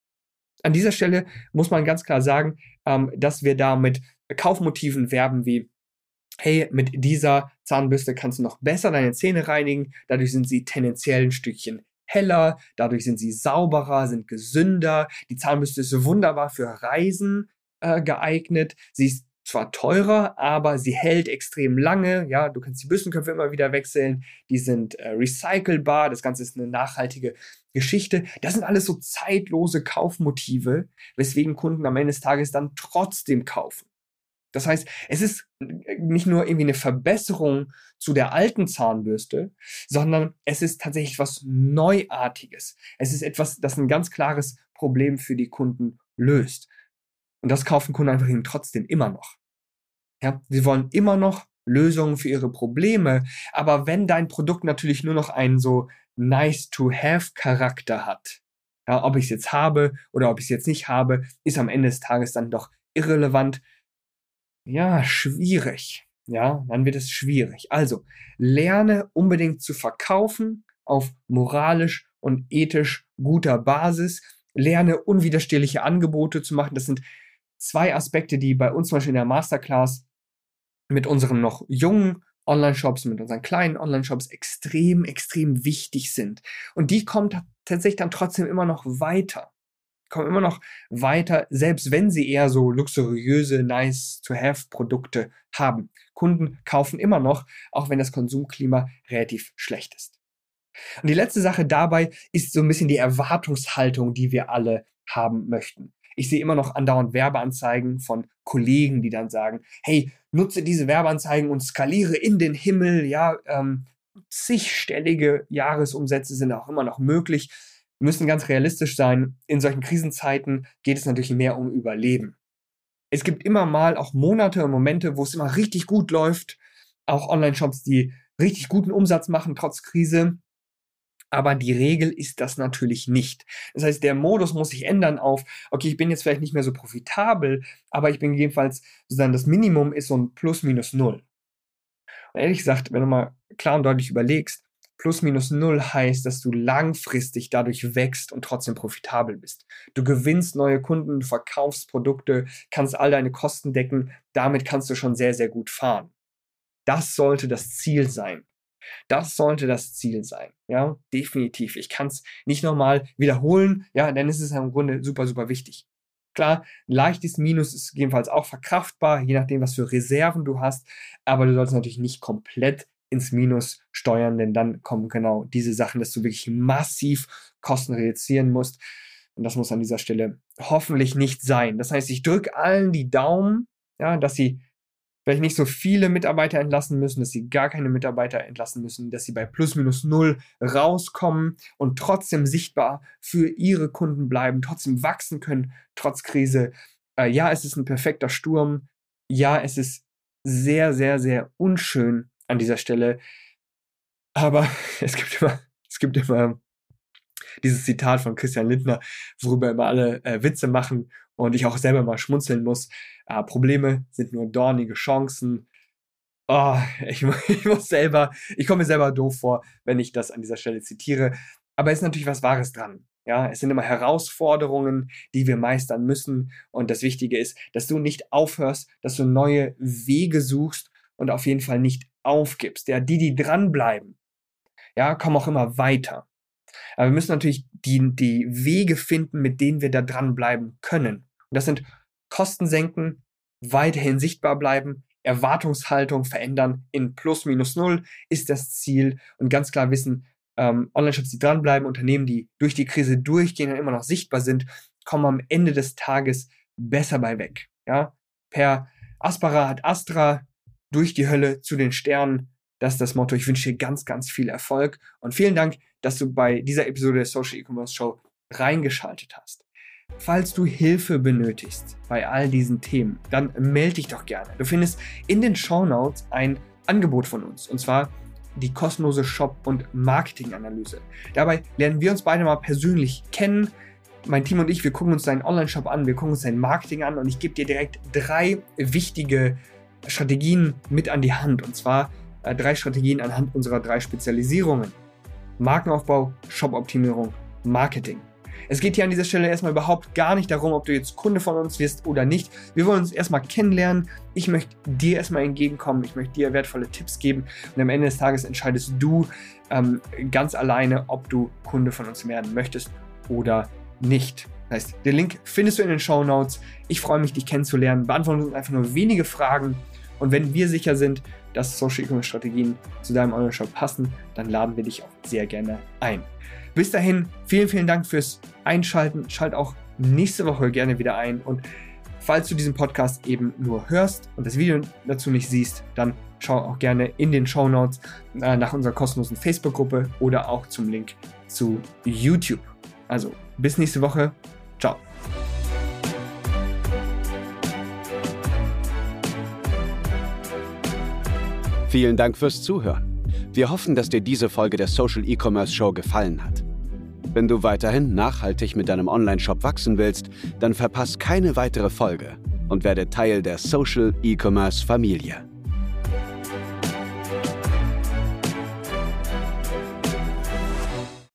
An 0.61 0.71
dieser 0.71 0.91
Stelle 0.91 1.25
muss 1.51 1.71
man 1.71 1.83
ganz 1.83 2.03
klar 2.03 2.21
sagen, 2.21 2.57
ähm, 2.85 3.11
dass 3.17 3.41
wir 3.41 3.57
da 3.57 3.75
mit 3.75 4.01
Kaufmotiven 4.37 5.11
werben 5.11 5.47
wie 5.47 5.71
hey, 6.43 6.67
mit 6.71 6.91
dieser 6.93 7.51
Zahnbürste 7.63 8.13
kannst 8.13 8.39
du 8.39 8.43
noch 8.43 8.59
besser 8.59 8.91
deine 8.91 9.13
Zähne 9.13 9.47
reinigen, 9.47 9.93
dadurch 10.09 10.33
sind 10.33 10.47
sie 10.47 10.65
tendenziell 10.65 11.23
ein 11.23 11.31
Stückchen 11.31 11.85
heller, 12.05 12.59
dadurch 12.75 13.05
sind 13.05 13.17
sie 13.17 13.31
sauberer, 13.31 14.07
sind 14.07 14.27
gesünder. 14.27 15.07
Die 15.29 15.35
Zahnbürste 15.35 15.81
ist 15.81 16.03
wunderbar 16.03 16.49
für 16.49 16.65
Reisen 16.65 17.49
äh, 17.79 18.01
geeignet. 18.01 18.75
Sie 18.91 19.07
ist 19.07 19.25
zwar 19.45 19.71
teurer, 19.71 20.37
aber 20.37 20.77
sie 20.77 20.93
hält 20.93 21.27
extrem 21.27 21.77
lange. 21.77 22.27
Ja, 22.29 22.49
du 22.49 22.61
kannst 22.61 22.83
die 22.83 22.87
Bürstenköpfe 22.87 23.31
immer 23.31 23.51
wieder 23.51 23.71
wechseln. 23.71 24.23
Die 24.49 24.59
sind 24.59 24.95
äh, 24.95 25.09
recycelbar. 25.09 26.09
Das 26.09 26.21
Ganze 26.21 26.43
ist 26.43 26.57
eine 26.57 26.67
nachhaltige 26.67 27.33
Geschichte. 27.73 28.25
Das 28.41 28.53
sind 28.53 28.63
alles 28.63 28.85
so 28.85 28.95
zeitlose 28.95 29.83
Kaufmotive, 29.83 30.87
weswegen 31.17 31.55
Kunden 31.55 31.85
am 31.85 31.95
Ende 31.95 32.11
des 32.11 32.21
Tages 32.21 32.51
dann 32.51 32.73
trotzdem 32.75 33.45
kaufen. 33.45 33.87
Das 34.53 34.67
heißt, 34.67 34.87
es 35.09 35.21
ist 35.21 35.47
nicht 35.59 36.27
nur 36.27 36.45
irgendwie 36.45 36.63
eine 36.63 36.73
Verbesserung 36.73 37.73
zu 37.97 38.13
der 38.13 38.33
alten 38.33 38.67
Zahnbürste, 38.67 39.51
sondern 39.87 40.35
es 40.45 40.61
ist 40.61 40.79
tatsächlich 40.79 41.19
was 41.19 41.43
Neuartiges. 41.45 42.77
Es 42.99 43.11
ist 43.11 43.23
etwas, 43.23 43.57
das 43.57 43.77
ein 43.77 43.87
ganz 43.87 44.11
klares 44.11 44.57
Problem 44.73 45.17
für 45.17 45.35
die 45.35 45.49
Kunden 45.49 45.99
löst. 46.15 46.69
Und 47.41 47.49
das 47.49 47.65
kaufen 47.65 47.93
Kunden 47.93 48.11
einfach 48.11 48.29
eben 48.29 48.43
trotzdem 48.43 48.85
immer 48.85 49.09
noch. 49.09 49.35
Ja, 50.21 50.41
sie 50.47 50.63
wollen 50.63 50.87
immer 50.91 51.17
noch 51.17 51.47
Lösungen 51.65 52.17
für 52.17 52.29
ihre 52.29 52.51
Probleme. 52.51 53.23
Aber 53.51 53.87
wenn 53.87 54.07
dein 54.07 54.27
Produkt 54.27 54.63
natürlich 54.63 55.03
nur 55.03 55.13
noch 55.13 55.29
einen 55.29 55.59
so 55.59 55.89
nice 56.15 56.69
to 56.69 56.91
have 56.91 57.31
Charakter 57.33 58.05
hat, 58.05 58.41
ja, 58.87 59.03
ob 59.03 59.15
ich 59.15 59.25
es 59.25 59.29
jetzt 59.29 59.51
habe 59.51 59.93
oder 60.11 60.29
ob 60.29 60.39
ich 60.39 60.45
es 60.45 60.49
jetzt 60.49 60.67
nicht 60.67 60.87
habe, 60.87 61.23
ist 61.43 61.57
am 61.57 61.69
Ende 61.69 61.89
des 61.89 61.99
Tages 61.99 62.33
dann 62.33 62.51
doch 62.51 62.69
irrelevant, 62.93 63.61
ja, 64.65 65.03
schwierig. 65.03 66.07
Ja, 66.25 66.65
dann 66.69 66.85
wird 66.85 66.95
es 66.95 67.09
schwierig. 67.09 67.67
Also, 67.69 68.05
lerne 68.37 69.09
unbedingt 69.13 69.61
zu 69.61 69.73
verkaufen 69.73 70.65
auf 70.85 71.13
moralisch 71.27 72.07
und 72.19 72.45
ethisch 72.49 73.05
guter 73.21 73.57
Basis. 73.57 74.21
Lerne 74.53 75.01
unwiderstehliche 75.01 75.83
Angebote 75.83 76.41
zu 76.41 76.55
machen. 76.55 76.75
Das 76.75 76.85
sind 76.85 77.01
zwei 77.57 77.93
Aspekte, 77.93 78.37
die 78.37 78.55
bei 78.55 78.71
uns 78.71 78.89
zum 78.89 78.97
Beispiel 78.97 79.09
in 79.09 79.15
der 79.15 79.25
Masterclass 79.25 80.05
mit 80.89 81.07
unseren 81.07 81.41
noch 81.41 81.65
jungen 81.67 82.23
Online-Shops, 82.45 83.05
mit 83.05 83.21
unseren 83.21 83.41
kleinen 83.41 83.77
Online-Shops 83.77 84.27
extrem, 84.27 85.05
extrem 85.05 85.63
wichtig 85.65 86.13
sind. 86.13 86.41
Und 86.75 86.91
die 86.91 87.05
kommen 87.05 87.29
tatsächlich 87.65 87.97
dann 87.97 88.11
trotzdem 88.11 88.47
immer 88.47 88.65
noch 88.65 88.85
weiter 88.85 89.52
kommen 90.13 90.27
immer 90.27 90.41
noch 90.41 90.61
weiter, 90.91 91.47
selbst 91.49 91.89
wenn 91.89 92.11
sie 92.11 92.29
eher 92.29 92.49
so 92.49 92.69
luxuriöse, 92.69 93.63
nice-to-have-Produkte 93.63 95.31
haben. 95.51 95.89
Kunden 96.13 96.59
kaufen 96.65 96.99
immer 96.99 97.19
noch, 97.19 97.47
auch 97.71 97.89
wenn 97.89 97.97
das 97.97 98.11
Konsumklima 98.11 98.87
relativ 99.09 99.53
schlecht 99.55 99.95
ist. 99.95 100.19
Und 101.01 101.09
die 101.09 101.15
letzte 101.15 101.41
Sache 101.41 101.65
dabei 101.65 102.11
ist 102.31 102.53
so 102.53 102.61
ein 102.61 102.67
bisschen 102.67 102.87
die 102.87 102.97
Erwartungshaltung, 102.97 104.13
die 104.13 104.31
wir 104.31 104.51
alle 104.51 104.85
haben 105.09 105.49
möchten. 105.49 105.93
Ich 106.15 106.29
sehe 106.29 106.41
immer 106.41 106.53
noch 106.53 106.75
andauernd 106.75 107.13
Werbeanzeigen 107.13 107.99
von 107.99 108.27
Kollegen, 108.43 109.01
die 109.01 109.09
dann 109.09 109.31
sagen, 109.31 109.61
hey, 109.81 110.11
nutze 110.31 110.61
diese 110.61 110.85
Werbeanzeigen 110.85 111.49
und 111.49 111.61
skaliere 111.61 112.15
in 112.15 112.37
den 112.37 112.53
Himmel, 112.53 113.05
ja, 113.05 113.37
ähm, 113.47 113.87
zigstellige 114.29 115.47
Jahresumsätze 115.49 116.35
sind 116.35 116.51
auch 116.51 116.69
immer 116.69 116.83
noch 116.83 116.99
möglich. 116.99 117.49
Müssen 118.03 118.27
ganz 118.27 118.49
realistisch 118.49 118.95
sein. 118.95 119.37
In 119.47 119.61
solchen 119.61 119.79
Krisenzeiten 119.79 120.67
geht 120.83 120.97
es 120.97 121.05
natürlich 121.05 121.31
mehr 121.31 121.57
um 121.57 121.71
Überleben. 121.71 122.35
Es 123.09 123.23
gibt 123.23 123.45
immer 123.45 123.65
mal 123.65 123.95
auch 123.95 124.13
Monate 124.13 124.65
und 124.65 124.71
Momente, 124.71 125.15
wo 125.15 125.23
es 125.23 125.33
immer 125.33 125.55
richtig 125.55 125.85
gut 125.85 126.11
läuft. 126.11 126.57
Auch 127.05 127.29
Online-Shops, 127.29 127.83
die 127.83 128.13
richtig 128.41 128.67
guten 128.67 128.91
Umsatz 128.91 129.29
machen, 129.29 129.55
trotz 129.55 129.83
Krise. 129.83 130.37
Aber 131.29 131.55
die 131.55 131.71
Regel 131.71 132.11
ist 132.11 132.41
das 132.41 132.57
natürlich 132.57 133.07
nicht. 133.07 133.45
Das 133.73 133.83
heißt, 133.83 134.03
der 134.03 134.15
Modus 134.15 134.53
muss 134.53 134.69
sich 134.69 134.85
ändern 134.85 135.17
auf, 135.17 135.43
okay, 135.71 135.87
ich 135.87 135.97
bin 135.97 136.09
jetzt 136.09 136.23
vielleicht 136.23 136.41
nicht 136.41 136.53
mehr 136.53 136.63
so 136.63 136.73
profitabel, 136.73 137.63
aber 137.89 138.09
ich 138.09 138.19
bin 138.19 138.33
jedenfalls 138.33 138.81
sozusagen 139.07 139.33
das 139.33 139.47
Minimum 139.47 139.93
ist 139.93 140.09
so 140.09 140.17
ein 140.17 140.33
Plus 140.33 140.61
minus 140.63 140.91
null. 140.91 141.23
Und 142.33 142.41
ehrlich 142.41 142.57
gesagt, 142.57 142.91
wenn 142.91 143.01
du 143.01 143.07
mal 143.07 143.33
klar 143.57 143.75
und 143.75 143.83
deutlich 143.83 144.09
überlegst, 144.09 144.63
Plus 145.03 145.21
minus 145.21 145.51
null 145.51 145.81
heißt, 145.81 146.25
dass 146.25 146.39
du 146.39 146.49
langfristig 146.53 147.49
dadurch 147.49 147.93
wächst 147.93 148.31
und 148.31 148.45
trotzdem 148.45 148.73
profitabel 148.73 149.35
bist. 149.35 149.65
Du 149.95 150.05
gewinnst 150.05 150.55
neue 150.55 150.81
Kunden, 150.81 151.19
du 151.19 151.25
verkaufst 151.25 151.89
Produkte, 151.91 152.45
kannst 152.71 152.97
all 152.97 153.11
deine 153.11 153.29
Kosten 153.29 153.73
decken. 153.73 154.13
Damit 154.31 154.63
kannst 154.63 154.89
du 154.89 154.95
schon 154.95 155.17
sehr, 155.17 155.33
sehr 155.33 155.49
gut 155.49 155.69
fahren. 155.69 156.13
Das 156.85 157.15
sollte 157.15 157.49
das 157.49 157.71
Ziel 157.71 158.09
sein. 158.09 158.45
Das 159.09 159.35
sollte 159.35 159.67
das 159.67 159.93
Ziel 159.93 160.23
sein. 160.23 160.53
Ja, 160.69 160.97
definitiv. 161.11 161.75
Ich 161.75 161.89
kann 161.89 162.07
es 162.07 162.23
nicht 162.45 162.63
nochmal 162.63 163.05
wiederholen, 163.17 163.85
ja, 163.93 164.09
es 164.09 164.39
ist 164.39 164.51
im 164.51 164.71
Grunde 164.71 165.03
super, 165.03 165.27
super 165.27 165.49
wichtig. 165.49 165.85
Klar, 166.33 166.63
ein 166.87 166.93
leichtes 166.93 167.37
Minus 167.37 167.73
ist 167.73 167.91
jedenfalls 167.93 168.29
auch 168.29 168.45
verkraftbar, 168.45 169.21
je 169.21 169.33
nachdem, 169.33 169.59
was 169.59 169.75
für 169.75 169.91
Reserven 169.91 170.45
du 170.45 170.61
hast, 170.61 170.87
aber 171.25 171.45
du 171.45 171.53
sollst 171.53 171.73
natürlich 171.73 171.99
nicht 171.99 172.21
komplett 172.21 172.87
ins 173.13 173.31
Minus 173.31 173.81
steuern, 173.91 174.37
denn 174.37 174.53
dann 174.53 174.81
kommen 174.81 175.07
genau 175.07 175.45
diese 175.45 175.73
Sachen, 175.73 175.99
dass 175.99 176.11
du 176.11 176.23
wirklich 176.23 176.49
massiv 176.49 177.27
Kosten 177.61 177.93
reduzieren 177.93 178.51
musst. 178.51 178.81
Und 179.35 179.43
das 179.43 179.55
muss 179.55 179.71
an 179.71 179.79
dieser 179.79 179.97
Stelle 179.97 180.39
hoffentlich 180.59 181.15
nicht 181.15 181.41
sein. 181.41 181.77
Das 181.77 181.91
heißt, 181.91 182.09
ich 182.09 182.21
drücke 182.21 182.55
allen 182.55 182.91
die 182.91 183.09
Daumen, 183.09 183.67
ja, 183.99 184.17
dass 184.17 184.35
sie 184.35 184.59
vielleicht 185.23 185.41
nicht 185.41 185.55
so 185.55 185.65
viele 185.65 186.09
Mitarbeiter 186.09 186.59
entlassen 186.59 186.99
müssen, 186.99 187.21
dass 187.21 187.31
sie 187.31 187.49
gar 187.49 187.69
keine 187.69 187.89
Mitarbeiter 187.89 188.43
entlassen 188.43 188.83
müssen, 188.83 189.09
dass 189.09 189.23
sie 189.23 189.31
bei 189.31 189.45
plus 189.45 189.75
minus 189.75 190.03
null 190.03 190.37
rauskommen 190.61 191.57
und 191.77 191.97
trotzdem 191.97 192.45
sichtbar 192.45 193.01
für 193.21 193.47
ihre 193.47 193.89
Kunden 193.89 194.27
bleiben, 194.27 194.61
trotzdem 194.61 195.01
wachsen 195.01 195.39
können, 195.39 195.71
trotz 195.95 196.23
Krise. 196.23 196.73
Äh, 197.17 197.29
ja, 197.29 197.51
es 197.51 197.63
ist 197.63 197.77
ein 197.77 197.85
perfekter 197.85 198.29
Sturm. 198.29 198.87
Ja, 199.29 199.61
es 199.61 199.77
ist 199.77 200.05
sehr, 200.43 200.93
sehr, 200.93 201.19
sehr 201.19 201.51
unschön, 201.57 202.29
an 202.47 202.59
dieser 202.59 202.77
Stelle. 202.77 203.19
Aber 204.33 204.67
es 205.01 205.15
gibt 205.15 205.41
immer, 205.41 205.59
es 205.89 205.99
gibt 205.99 206.17
immer 206.17 206.59
dieses 207.63 207.85
Zitat 207.85 208.21
von 208.21 208.35
Christian 208.35 208.69
Lindner, 208.69 208.99
worüber 209.41 209.69
immer 209.69 209.85
alle 209.85 210.23
äh, 210.23 210.41
Witze 210.41 210.67
machen 210.67 211.11
und 211.35 211.55
ich 211.55 211.65
auch 211.65 211.77
selber 211.77 212.03
mal 212.03 212.17
schmunzeln 212.17 212.63
muss. 212.63 212.89
Äh, 213.25 213.43
Probleme 213.43 214.05
sind 214.11 214.33
nur 214.33 214.47
dornige 214.51 214.93
Chancen. 214.93 215.67
Oh, 216.47 216.77
ich, 217.07 217.23
ich 217.47 217.65
muss 217.65 217.87
selber, 217.87 218.31
ich 218.57 218.67
komme 218.67 218.79
mir 218.79 218.85
selber 218.85 219.11
doof 219.11 219.39
vor, 219.39 219.63
wenn 219.85 219.99
ich 219.99 220.11
das 220.11 220.31
an 220.31 220.41
dieser 220.41 220.57
Stelle 220.57 220.81
zitiere. 220.81 221.33
Aber 221.75 221.91
es 221.91 221.99
ist 221.99 222.03
natürlich 222.03 222.27
was 222.27 222.43
Wahres 222.43 222.71
dran. 222.71 223.05
Ja, 223.25 223.49
es 223.49 223.61
sind 223.61 223.71
immer 223.71 223.83
Herausforderungen, 223.83 225.09
die 225.33 225.47
wir 225.47 225.55
meistern 225.55 226.05
müssen. 226.05 226.51
Und 226.71 226.91
das 226.91 227.03
Wichtige 227.03 227.37
ist, 227.37 227.57
dass 227.71 227.87
du 227.87 227.97
nicht 227.97 228.33
aufhörst, 228.33 228.89
dass 229.01 229.15
du 229.15 229.23
neue 229.23 229.75
Wege 229.79 230.41
suchst 230.41 230.91
und 231.15 231.31
auf 231.31 231.45
jeden 231.45 231.61
Fall 231.61 231.79
nicht 231.79 232.09
aufgibst. 232.23 232.87
Ja, 232.87 232.99
die, 232.99 233.17
die 233.17 233.35
dranbleiben, 233.35 234.17
ja, 234.95 235.15
kommen 235.15 235.37
auch 235.37 235.47
immer 235.47 235.77
weiter. 235.77 236.27
Aber 236.95 237.07
wir 237.07 237.13
müssen 237.13 237.31
natürlich 237.31 237.65
die, 237.71 237.99
die 238.15 238.47
Wege 238.49 238.95
finden, 238.95 239.41
mit 239.41 239.61
denen 239.61 239.81
wir 239.81 239.91
da 239.91 240.01
dranbleiben 240.01 240.77
können. 240.81 241.27
Und 241.49 241.55
das 241.55 241.65
sind 241.65 241.83
Kosten 242.29 242.67
senken, 242.67 243.23
weiterhin 243.61 244.19
sichtbar 244.19 244.57
bleiben, 244.57 245.03
Erwartungshaltung 245.23 246.25
verändern 246.25 246.85
in 246.91 247.15
plus 247.15 247.45
minus 247.45 247.75
null 247.75 248.03
ist 248.29 248.49
das 248.49 248.71
Ziel 248.71 249.19
und 249.37 249.49
ganz 249.49 249.71
klar 249.71 249.89
wissen, 249.89 250.27
ähm, 250.57 250.91
Online-Shops, 250.93 251.29
die 251.29 251.39
dranbleiben, 251.39 251.87
Unternehmen, 251.87 252.25
die 252.25 252.49
durch 252.59 252.73
die 252.73 252.85
Krise 252.85 253.17
durchgehen 253.17 253.71
und 253.71 253.77
immer 253.77 253.91
noch 253.91 254.03
sichtbar 254.03 254.41
sind, 254.41 254.65
kommen 255.05 255.25
am 255.25 255.41
Ende 255.49 255.71
des 255.71 255.95
Tages 255.95 256.49
besser 256.75 257.19
bei 257.19 257.37
weg. 257.37 257.69
Ja, 257.87 258.15
per 258.49 258.89
Aspara 259.19 259.69
hat 259.69 259.83
Astra 259.85 260.41
durch 260.93 261.13
die 261.13 261.27
Hölle 261.27 261.61
zu 261.61 261.75
den 261.75 261.91
Sternen. 261.91 262.49
Das 262.79 262.93
ist 262.93 263.01
das 263.01 263.15
Motto. 263.15 263.35
Ich 263.35 263.47
wünsche 263.47 263.71
dir 263.71 263.77
ganz, 263.77 264.05
ganz 264.05 264.29
viel 264.31 264.49
Erfolg 264.49 264.99
und 265.19 265.33
vielen 265.33 265.55
Dank, 265.55 265.77
dass 266.01 266.17
du 266.17 266.31
bei 266.31 266.61
dieser 266.61 266.87
Episode 266.87 267.17
der 267.17 267.25
Social 267.25 267.57
E-Commerce 267.57 267.93
Show 267.93 268.21
reingeschaltet 268.51 269.35
hast. 269.37 269.65
Falls 270.17 270.53
du 270.53 270.65
Hilfe 270.65 271.19
benötigst 271.19 271.97
bei 272.07 272.27
all 272.27 272.49
diesen 272.49 272.81
Themen, 272.81 273.19
dann 273.29 273.51
melde 273.57 273.95
dich 273.95 274.07
doch 274.07 274.25
gerne. 274.25 274.49
Du 274.57 274.65
findest 274.65 274.99
in 275.27 275.41
den 275.41 275.55
Show 275.55 275.85
Notes 275.85 276.27
ein 276.29 276.59
Angebot 276.85 277.25
von 277.25 277.43
uns 277.43 277.67
und 277.67 277.79
zwar 277.79 278.09
die 278.55 278.73
kostenlose 278.73 279.23
Shop- 279.23 279.65
und 279.65 279.85
Marketinganalyse. 279.93 281.01
Dabei 281.33 281.63
lernen 281.77 282.01
wir 282.01 282.11
uns 282.11 282.21
beide 282.21 282.43
mal 282.43 282.57
persönlich 282.57 283.23
kennen. 283.31 283.71
Mein 284.27 284.45
Team 284.45 284.59
und 284.59 284.69
ich, 284.69 284.83
wir 284.83 284.91
gucken 284.91 285.13
uns 285.13 285.23
deinen 285.23 285.41
Online-Shop 285.41 285.87
an, 285.87 286.05
wir 286.05 286.13
gucken 286.13 286.31
uns 286.31 286.41
dein 286.41 286.57
Marketing 286.57 287.03
an 287.03 287.17
und 287.17 287.27
ich 287.27 287.39
gebe 287.39 287.55
dir 287.55 287.65
direkt 287.65 287.99
drei 288.11 288.61
wichtige 288.77 289.57
Strategien 290.07 290.73
mit 290.89 291.09
an 291.09 291.21
die 291.21 291.33
Hand. 291.33 291.63
Und 291.63 291.75
zwar 291.75 292.09
äh, 292.43 292.55
drei 292.55 292.75
Strategien 292.75 293.21
anhand 293.21 293.53
unserer 293.55 293.79
drei 293.79 293.99
Spezialisierungen. 293.99 294.91
Markenaufbau, 295.59 296.33
Shop-Optimierung, 296.49 297.33
Marketing. 297.63 298.19
Es 298.69 298.79
geht 298.79 298.95
hier 298.95 299.03
an 299.03 299.09
dieser 299.09 299.23
Stelle 299.23 299.47
erstmal 299.47 299.71
überhaupt 299.71 300.15
gar 300.15 300.35
nicht 300.35 300.49
darum, 300.49 300.73
ob 300.73 300.85
du 300.85 300.93
jetzt 300.93 301.15
Kunde 301.15 301.39
von 301.39 301.57
uns 301.57 301.79
wirst 301.79 302.05
oder 302.05 302.25
nicht. 302.25 302.51
Wir 302.75 302.85
wollen 302.85 302.99
uns 302.99 303.11
erstmal 303.11 303.41
kennenlernen. 303.41 304.09
Ich 304.33 304.47
möchte 304.47 304.75
dir 304.87 305.17
erstmal 305.17 305.43
entgegenkommen. 305.43 306.03
Ich 306.03 306.15
möchte 306.15 306.33
dir 306.33 306.53
wertvolle 306.53 306.87
Tipps 306.87 307.19
geben. 307.19 307.45
Und 307.75 307.81
am 307.81 307.89
Ende 307.89 308.05
des 308.07 308.17
Tages 308.17 308.45
entscheidest 308.45 308.93
du 308.99 309.27
ähm, 309.69 310.01
ganz 310.31 310.55
alleine, 310.55 311.03
ob 311.07 311.29
du 311.29 311.49
Kunde 311.63 311.91
von 311.91 312.07
uns 312.07 312.27
werden 312.27 312.53
möchtest 312.53 312.91
oder 313.29 313.69
nicht. 313.99 314.47
Das 314.69 314.85
heißt, 314.85 314.95
den 315.05 315.15
Link 315.15 315.39
findest 315.43 315.79
du 315.79 315.83
in 315.83 315.89
den 315.89 315.99
Show 315.99 316.23
Notes. 316.23 316.59
Ich 316.87 317.01
freue 317.01 317.19
mich, 317.19 317.33
dich 317.33 317.45
kennenzulernen. 317.45 318.07
Beantworten 318.07 318.43
uns 318.43 318.53
einfach 318.53 318.73
nur 318.73 318.93
wenige 318.95 319.23
Fragen. 319.23 319.75
Und 320.19 320.31
wenn 320.31 320.53
wir 320.53 320.67
sicher 320.67 320.95
sind, 320.95 321.21
dass 321.53 321.77
Social 321.77 322.03
E-Commerce 322.05 322.29
Strategien 322.29 322.77
zu 323.01 323.13
deinem 323.13 323.33
Online-Shop 323.33 323.73
passen, 323.73 324.11
dann 324.35 324.49
laden 324.49 324.75
wir 324.75 324.83
dich 324.83 325.03
auch 325.03 325.09
sehr 325.25 325.45
gerne 325.45 325.79
ein. 325.99 326.21
Bis 326.75 326.91
dahin, 326.91 327.27
vielen, 327.45 327.67
vielen 327.67 327.87
Dank 327.87 328.05
fürs 328.05 328.39
Einschalten. 328.63 329.29
Schalt 329.29 329.53
auch 329.53 329.75
nächste 329.97 330.45
Woche 330.45 330.71
gerne 330.71 330.97
wieder 330.97 331.17
ein. 331.17 331.41
Und 331.41 331.61
falls 332.19 332.47
du 332.47 332.55
diesen 332.55 332.73
Podcast 332.73 333.27
eben 333.27 333.53
nur 333.57 333.89
hörst 333.89 334.29
und 334.35 334.47
das 334.47 334.57
Video 334.57 334.81
dazu 335.05 335.29
nicht 335.29 335.49
siehst, 335.49 335.83
dann 335.95 336.13
schau 336.39 336.57
auch 336.57 336.79
gerne 336.79 337.11
in 337.17 337.31
den 337.31 337.45
Show 337.45 337.69
Notes 337.69 337.99
äh, 338.41 338.57
nach 338.57 338.73
unserer 338.73 338.93
kostenlosen 338.93 339.37
Facebook-Gruppe 339.37 340.09
oder 340.19 340.49
auch 340.49 340.67
zum 340.67 340.89
Link 340.89 341.13
zu 341.47 341.79
YouTube. 342.05 342.61
Also 343.07 343.33
bis 343.57 343.77
nächste 343.77 344.01
Woche. 344.01 344.31
Vielen 351.93 352.17
Dank 352.17 352.35
fürs 352.35 352.63
Zuhören. 352.63 353.21
Wir 353.53 353.69
hoffen, 353.69 353.93
dass 353.93 354.09
dir 354.09 354.19
diese 354.19 354.49
Folge 354.49 354.77
der 354.77 354.87
Social 354.87 355.29
E-Commerce 355.29 355.71
Show 355.71 355.93
gefallen 355.93 356.43
hat. 356.43 356.63
Wenn 357.35 357.47
du 357.47 357.61
weiterhin 357.61 358.15
nachhaltig 358.15 358.75
mit 358.75 358.89
deinem 358.89 359.07
Online-Shop 359.07 359.61
wachsen 359.61 359.99
willst, 359.99 360.31
dann 360.59 360.73
verpass 360.73 361.19
keine 361.19 361.55
weitere 361.55 361.91
Folge 361.91 362.35
und 362.67 362.83
werde 362.83 363.11
Teil 363.11 363.43
der 363.43 363.59
Social 363.59 364.11
E-Commerce 364.23 364.83
Familie. 364.83 365.47